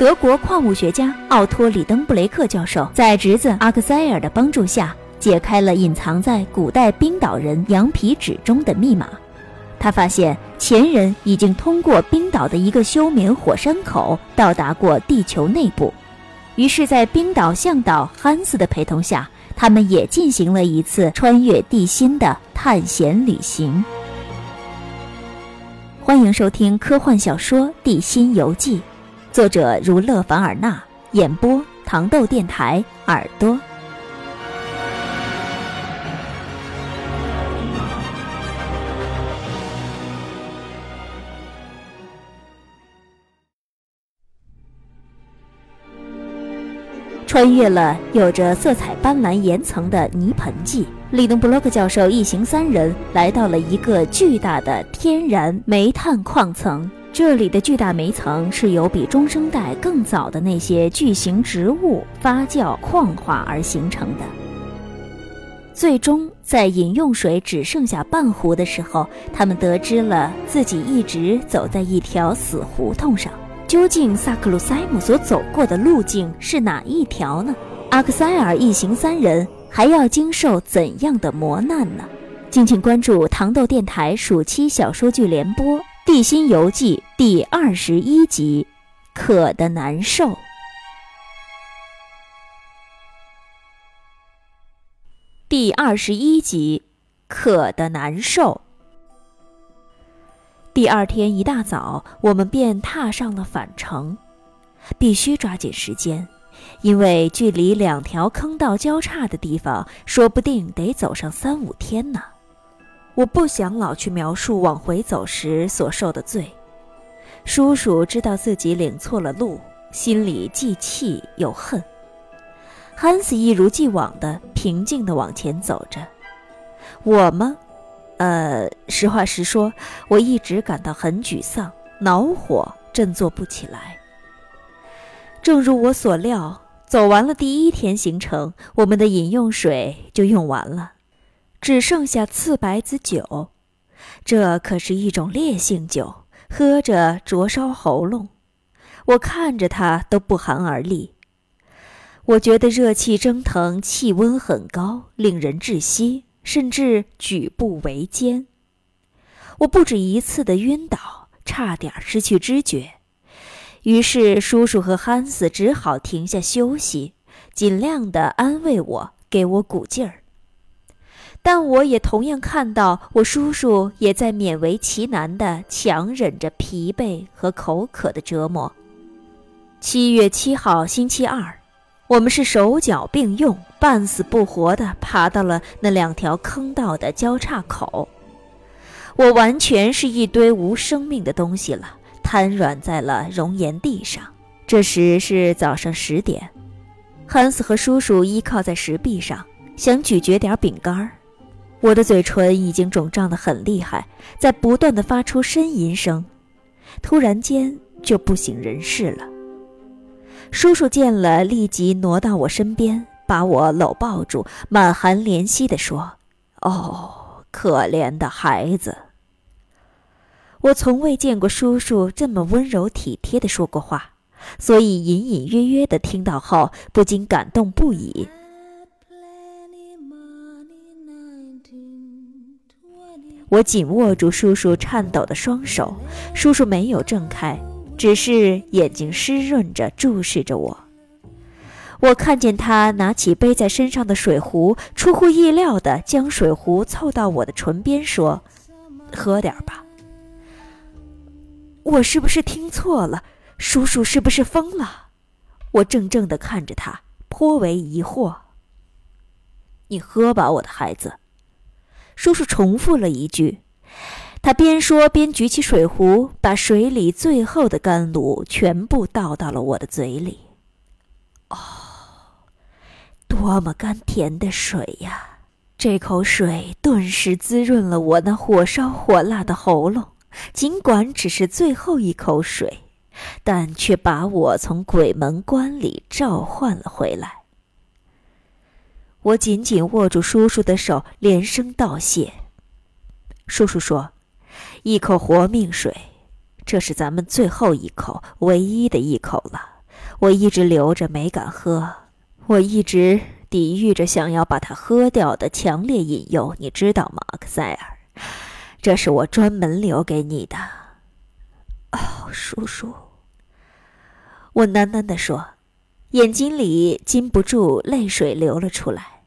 [0.00, 9.06] 德国矿物学家奥托·里登布雷克教授在侄子阿克塞尔的帮助下，解开了隐藏在古代冰岛人羊皮纸中的密码。
[9.78, 15.92] 他发现前人已经通过冰岛的一个休眠火山口到达过地球内部。
[16.56, 23.84] 于是，在冰岛向导汉斯的陪同下，他们也进行了一次穿越地心的探险旅行。
[26.02, 28.78] 欢迎收听科幻小说《地心游记》。
[29.32, 33.56] 作者如勒凡尔纳，演播糖豆电台耳朵。
[47.24, 56.90] 穿越了有着色彩斑斓岩层的泥盆纪，利登布洛克教授一行三人来到了一个巨大的天然煤炭矿层。
[57.12, 64.24] 这里的巨大煤层是由比中生代更早的那些巨型植物发酵矿化而形成的。
[65.74, 73.32] 最终，在饮用水只剩下半壶的时候，他们得知了自己一直走在一条死胡同上。
[73.66, 77.54] 究竟萨克鲁塞姆所走过的路径是哪一条呢？
[77.90, 82.04] 阿克塞尔一行三人还要经受怎样的磨难呢？
[82.50, 85.78] 敬请关注糖豆电台暑期小说剧联播。
[86.12, 88.66] 《地心游记》第二十一集，
[89.14, 90.36] 渴的难受。
[95.48, 96.82] 第二十一集，
[97.28, 98.60] 渴的难受。
[100.74, 104.18] 第二天一大早，我们便踏上了返程，
[104.98, 106.26] 必须抓紧时间，
[106.82, 112.20] 因为距离两条坑道交叉的地方，说不定得走上三五天呢。
[113.20, 116.50] 我不想老去描述往回走时所受的罪。
[117.44, 119.60] 叔叔知道自己领错了路，
[119.92, 121.84] 心里既气又恨。
[122.96, 126.00] 汉斯一如既往的平静地往前走着。
[127.02, 127.54] 我吗？
[128.16, 129.70] 呃，实话实说，
[130.08, 133.98] 我一直感到很沮丧，恼火，振作不起来。
[135.42, 140.92] 正如我所料，走完了第一天行程，我们的饮用水就用完了。
[141.60, 143.50] 只剩下刺白子酒，
[144.24, 148.30] 这可是一种烈性酒，喝着灼烧喉咙。
[149.06, 151.14] 我看着它都不寒而栗。
[152.26, 158.46] 我觉得热气蒸腾，气温很高，令人窒息，甚至举步维艰。
[159.58, 162.94] 我不止一次的晕倒，差点失去知觉。
[163.82, 167.14] 于是叔叔和汉斯只好停下休息，
[167.52, 170.19] 尽量的安慰我，给我鼓劲儿。
[171.42, 178.70] 但我也同样看到，我叔叔也在勉为其难地强忍着疲惫和口渴的折磨。
[179.80, 181.58] 七月七号，星期二，
[182.06, 188.06] 我们是手脚并用，半死不活地爬到了那两条坑道的交叉口。
[189.16, 194.22] 我完全是一堆无生命的东西了，瘫软在了熔岩地上。
[194.66, 196.48] 这时是早上十点，
[197.26, 199.44] 汉斯和叔叔依靠在石壁上，
[199.76, 201.10] 想咀嚼点饼干儿。
[201.80, 204.06] 我的嘴唇已经肿胀得很厉害，
[204.38, 206.24] 在不断的发出呻吟声，
[207.00, 209.26] 突然间就不省人事了。
[210.50, 216.12] 叔叔见了，立即挪到我身边，把我搂抱住，满含怜惜地说
[216.60, 218.96] ：“哦，可怜的孩子。”
[220.62, 224.10] 我从未见过叔叔这么温柔体贴地说过话，
[224.58, 228.28] 所以隐隐约约地听到后，不禁感动不已。
[233.50, 235.94] 我紧握住叔叔颤抖的双手，
[236.34, 237.60] 叔叔没有睁开，
[237.98, 240.84] 只是眼睛湿润着注视着我。
[242.00, 248.42] 我看见他拿起背在身上的水壶，出乎意料地将水壶凑到我的唇边，说
[249.14, 249.84] ：“喝点吧。”
[251.82, 253.24] 我是不是听错了？
[253.58, 255.08] 叔叔是不是疯了？
[255.72, 258.34] 我怔怔地看着他，颇为疑惑。
[259.88, 261.14] 你喝吧，我的孩子。
[262.20, 263.60] 叔叔重复了一句，
[264.42, 270.40] 他边说边举起水壶，把水里最后的甘露全部倒到了我的嘴里。
[271.48, 271.56] 哦，
[273.26, 275.38] 多么甘甜的水呀！
[275.78, 280.06] 这口水顿时滋润了我那火烧火辣的喉咙。
[280.52, 282.80] 尽管只是最后一口水，
[283.42, 287.39] 但却把我从鬼门关里召唤了回来。
[289.22, 292.32] 我紧紧握住叔叔的手，连声道谢。
[293.46, 294.12] 叔叔说
[294.82, 295.94] ：“一口活命水，
[296.64, 299.60] 这是咱们最后一口、唯一的一口了。
[300.20, 301.96] 我一直留着没敢喝，
[302.46, 303.20] 我一直
[303.50, 307.98] 抵御着想要把它喝掉的强烈引诱，你知道吗，克塞尔？
[308.80, 310.56] 这是我专门留给你的。
[311.92, 312.94] 哦，叔叔，
[314.54, 315.46] 我喃喃地说，
[316.10, 319.22] 眼睛里禁不住泪水流了出来。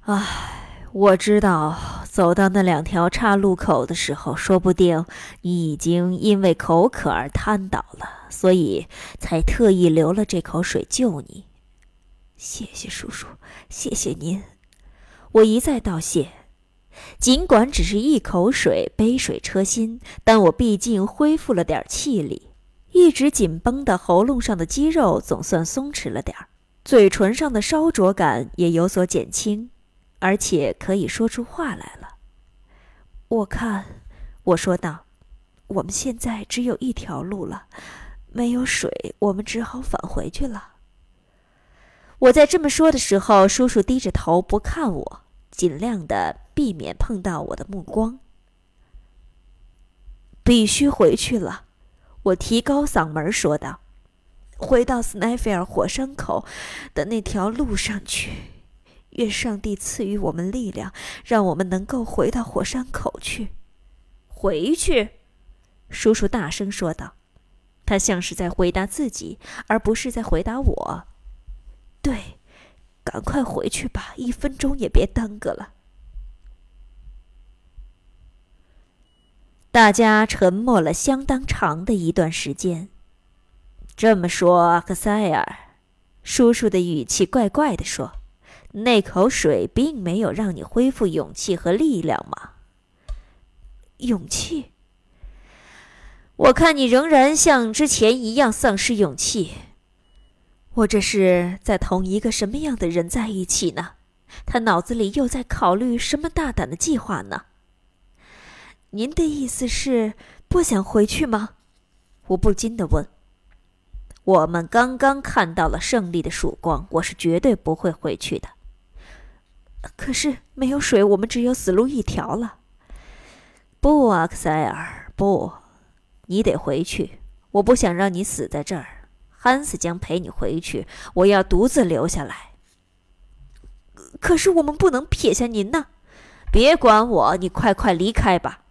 [0.00, 5.04] 唉，我知道，走到那两条岔路口的时候，说不定
[5.42, 8.08] 你已经因为口渴而瘫倒了。
[8.30, 8.86] 所以
[9.18, 11.44] 才特意留了这口水救你，
[12.38, 13.26] 谢谢叔叔，
[13.68, 14.42] 谢谢您。
[15.32, 16.30] 我一再道谢，
[17.20, 22.48] 尽管只是一口水，杯水车薪，但我毕竟恢复了点气力，
[22.92, 26.48] 一直紧绷的喉咙上的肌肉总算松弛了点儿，
[26.84, 29.70] 嘴唇上的烧灼感也有所减轻，
[30.18, 32.16] 而且可以说出话来了。
[33.28, 33.84] 我看，
[34.44, 35.06] 我说道，
[35.68, 37.64] 我们现在只有一条路了。
[38.34, 40.68] 没有水，我们只好返回去了。
[42.18, 48.20] 我在这么说的时候，叔叔低着头不看我，尽量的避免碰到我的目光。
[50.42, 51.64] 必须回去了，
[52.24, 53.80] 我提高嗓门说道
[54.56, 56.46] ：“回到斯奈菲尔火山口
[56.94, 58.30] 的那条路上去。
[59.10, 60.92] 愿上帝赐予我们力量，
[61.24, 63.48] 让我们能够回到火山口去。”
[64.28, 65.10] 回去，
[65.90, 67.14] 叔叔大声说道。
[67.84, 71.04] 他像是在回答自己，而不是在回答我。
[72.00, 72.38] 对，
[73.04, 75.74] 赶快回去吧，一分钟也别耽搁了。
[79.72, 82.90] 大家沉默了相当长的一段时间。
[83.96, 85.56] 这么说，阿克塞尔，
[86.22, 88.12] 叔叔的语气怪怪的说
[88.84, 92.50] ：“那口水并没有让你恢复勇气和力量吗？”
[93.96, 94.72] 勇气。
[96.36, 99.52] 我看你仍然像之前一样丧失勇气。
[100.74, 103.92] 我这是在同一个什么样的人在一起呢？
[104.44, 107.44] 他脑子里又在考虑什么大胆的计划呢？
[108.94, 110.12] 您的意思是
[110.48, 111.50] 不想回去吗？
[112.26, 113.08] 我不禁地问。
[114.22, 118.50] 我们刚刚看到了胜利的曙光，我是绝对不会回去的。
[119.96, 122.56] 可是没有水，我们只有死路一条了。
[123.80, 125.50] 不，阿克塞尔，不。
[126.26, 127.18] 你得回去，
[127.52, 129.08] 我不想让你死在这儿。
[129.30, 132.52] 汉斯将陪你回去，我要独自留下来。
[134.20, 135.86] 可是我们不能撇下您呢！
[136.52, 138.61] 别管我，你快快离开吧。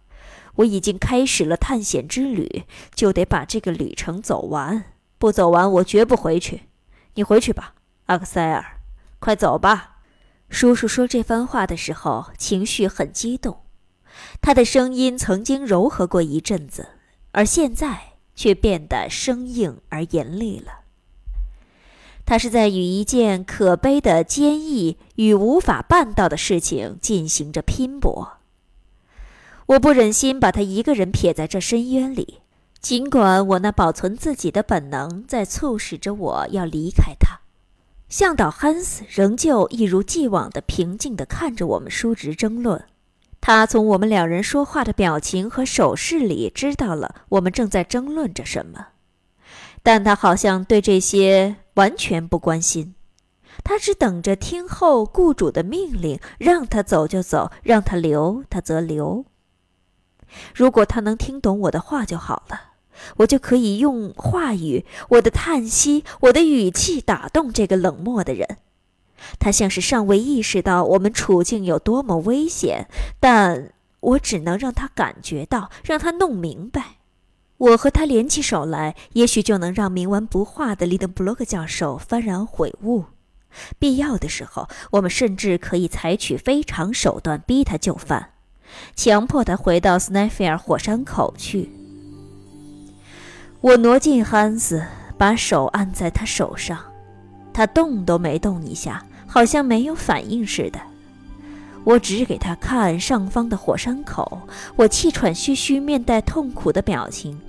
[0.56, 2.64] 我已经开始了探险之旅，
[2.94, 4.84] 就得把这个旅程走完。
[5.18, 6.62] 不走完，我绝不回去。
[7.14, 7.74] 你回去吧，
[8.06, 8.80] 阿克塞尔，
[9.18, 9.98] 快走吧。
[10.48, 13.62] 叔叔说这番话的时候，情绪很激动，
[14.40, 16.88] 他的声音曾经柔和过一阵子。
[17.34, 20.80] 而现在却变得生硬而严厉了。
[22.26, 28.41] 他是在与一件可悲的坚毅与无法办到的事情进行着拼搏。
[29.66, 32.40] 我不忍心把他一个人撇在这深渊里，
[32.80, 37.40] 尽管我那保存自己的本能在促使着我要离开他。
[38.08, 42.84] 向导汉斯仍旧一如既往地平静地看着我们叔侄争论。
[43.40, 48.88] 他从我们两人说话的表情和手势里知道了我们正在争论着什么，
[49.82, 52.94] 但他好像对这些完全不关心，
[53.64, 59.24] 他只等着听候雇主的命令，让他走就走，让他留他则留。
[60.54, 62.72] 如果他能听懂我的话就好了，
[63.18, 68.58] 我就可以用话语、我的叹息、我的语气打动这个冷漠的人。
[69.38, 72.88] 他像是尚未意识到我们处境有多么危险，
[73.20, 76.96] 但我只能让他感觉到，让他弄明白。
[77.58, 83.04] 我和他联起手来，也许就能让冥顽不化的利登布洛克教授幡然悔悟。
[83.78, 88.30] 必要的时候，我们甚至可以采取非常手段逼他就范，
[88.94, 91.70] 强迫他回到斯奈菲尔火山口去。
[93.60, 94.82] 我挪近汉斯，
[95.16, 96.78] 把手按在他手上，
[97.52, 99.04] 他动都没动一下。
[99.24, 100.78] 好像没有反应似的，
[101.84, 104.42] 我指给他看上方的火山口，
[104.76, 107.40] 我气喘吁吁、面带痛苦的表情，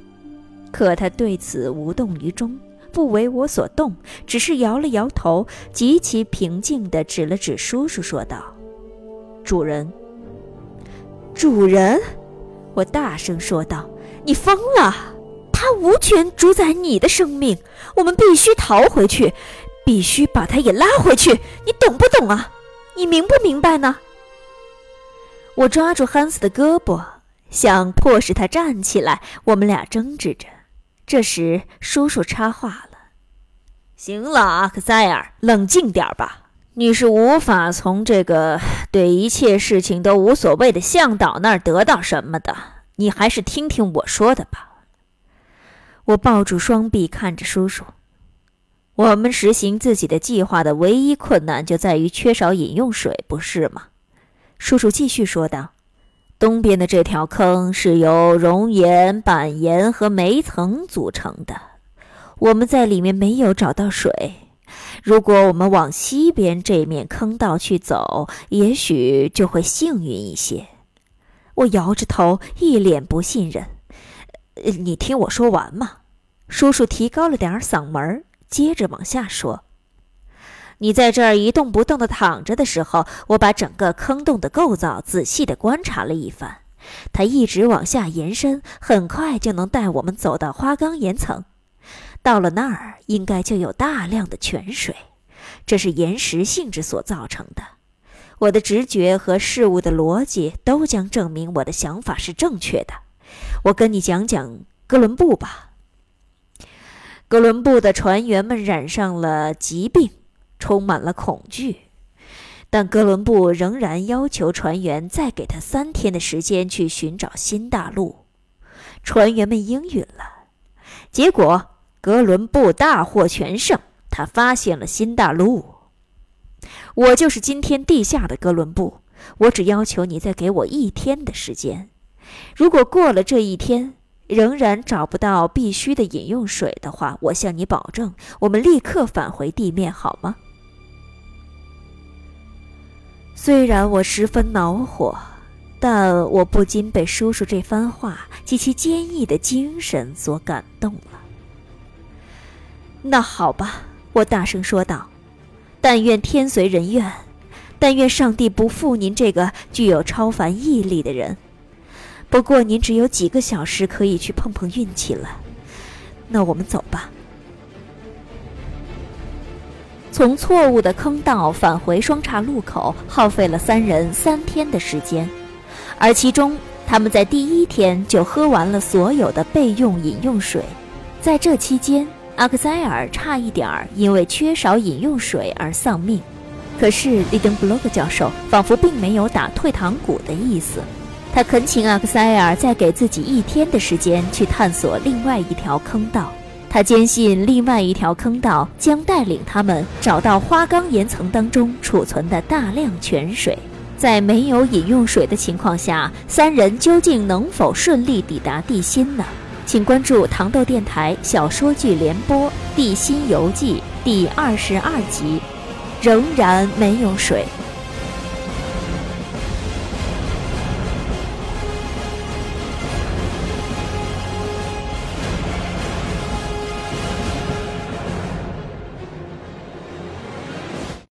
[0.71, 2.57] 可他对此无动于衷，
[2.93, 3.93] 不为我所动，
[4.25, 8.41] 只是摇了摇头，极其平静地指了指叔叔，说道
[9.43, 9.91] ：“主人，
[11.33, 12.01] 主人！”
[12.75, 13.89] 我大声说道
[14.25, 15.13] ：“你疯了！
[15.51, 17.57] 他无权主宰你的生命，
[17.95, 19.33] 我们必须逃回去。”
[19.85, 22.53] 必须把他也拉回去，你懂不懂啊？
[22.95, 23.97] 你明不明白呢？
[25.55, 27.03] 我抓住汉斯的胳膊，
[27.49, 29.21] 想迫使他站起来。
[29.43, 30.47] 我们俩争执着。
[31.05, 32.97] 这时，叔叔插话了
[33.97, 36.42] ：“行了，阿克塞尔，冷静点吧。
[36.75, 38.59] 你是无法从这个
[38.91, 42.55] 对一切事情都无所谓的向导那儿得到什么的。
[42.95, 44.69] 你还是听听我说的吧。
[46.05, 47.85] 我抱住双臂，看着叔叔。
[48.95, 53.83] 我们实行自己的计划的唯一困难就在于缺少饮用水，不是吗？
[54.59, 55.71] 叔叔继续说道
[56.37, 61.55] ：“东边的这条坑是由熔岩、板岩和煤层组成的，
[62.37, 64.33] 我们在里面没有找到水。
[65.03, 70.67] 如果我们往西边这面坑道去走，也许就会幸运一些。”
[71.55, 73.67] 我摇着头，一脸不信任。
[74.83, 75.97] “你听我说完嘛。”
[76.49, 78.23] 叔叔提高了点嗓门。
[78.49, 79.63] 接着往下说，
[80.77, 86.57] 你在这儿一动不动地躺着的时候，我把整个坑洞的构造仔细地观察了一番。
[87.11, 91.45] 它一直往下延伸，很快就能带我们走到花岗岩层。
[92.23, 94.95] 到了那儿，应该就有大量的泉水。
[95.65, 97.61] 这是岩石性质所造成的。
[98.39, 102.93] 我的直觉和事物的逻辑都将证明我的想法是正确的。
[103.65, 105.71] 我跟你讲讲哥伦布吧。
[107.27, 110.09] 哥伦布的船员们染上了疾病，
[110.59, 111.81] 充满了恐惧，
[112.69, 118.25] 但哥伦布仍然要求船员再给他三天的时间去寻找新大陆。
[119.03, 120.47] 船员们应允了，
[121.11, 121.72] 结果
[122.03, 123.79] 哥伦布大获全胜，
[124.09, 125.63] 他发现了新大陆。
[126.95, 128.97] 我就是今天地下的哥伦布，
[129.37, 131.87] 我只要求你再给我一天的时间。
[132.57, 133.93] 如果过了这一天，
[134.27, 140.35] 仍然找不到必须的饮用水的话，我向你保证，我们立刻返回地面，好吗？
[143.33, 145.17] 虽然我十分恼火，
[145.79, 150.93] 但我不禁被叔叔这番话及其坚毅的精神所感动。
[153.03, 153.83] 那好吧，
[154.13, 155.07] 我大声说道
[155.81, 157.11] ：“但愿天随人愿，
[157.77, 161.37] 但愿上帝不负您这个具有超凡毅力的人。”
[162.29, 165.29] 不过您只有几个小时可以去碰碰运气了，
[166.29, 167.09] 那我们走吧。
[170.11, 175.29] 从错误的坑道返回双岔路口，耗费了三人三天的时间，
[175.99, 176.57] 而其中
[176.87, 180.63] 他们在第一天就喝完了所有的备用饮用水。
[181.21, 186.19] 在这期间，阿克塞尔差一点儿因为缺少饮用水而丧命，
[186.79, 190.79] 可是利登布洛克教授仿佛并没有打退堂鼓的意思。
[191.31, 196.31] 他恳请阿克塞尔再给自己一天的时间去探索另外一条坑道。
[196.69, 203.55] 他坚信另外一条坑道将带领他们找到花岗岩层当中储存的大量泉水。
[203.95, 209.23] 在没有饮用水的情况下，三人究竟能否顺利抵达地心呢？
[209.65, 215.41] 请关注糖豆电台小说剧联播《地心游记》第二十二集，
[216.01, 217.45] 仍然没有水。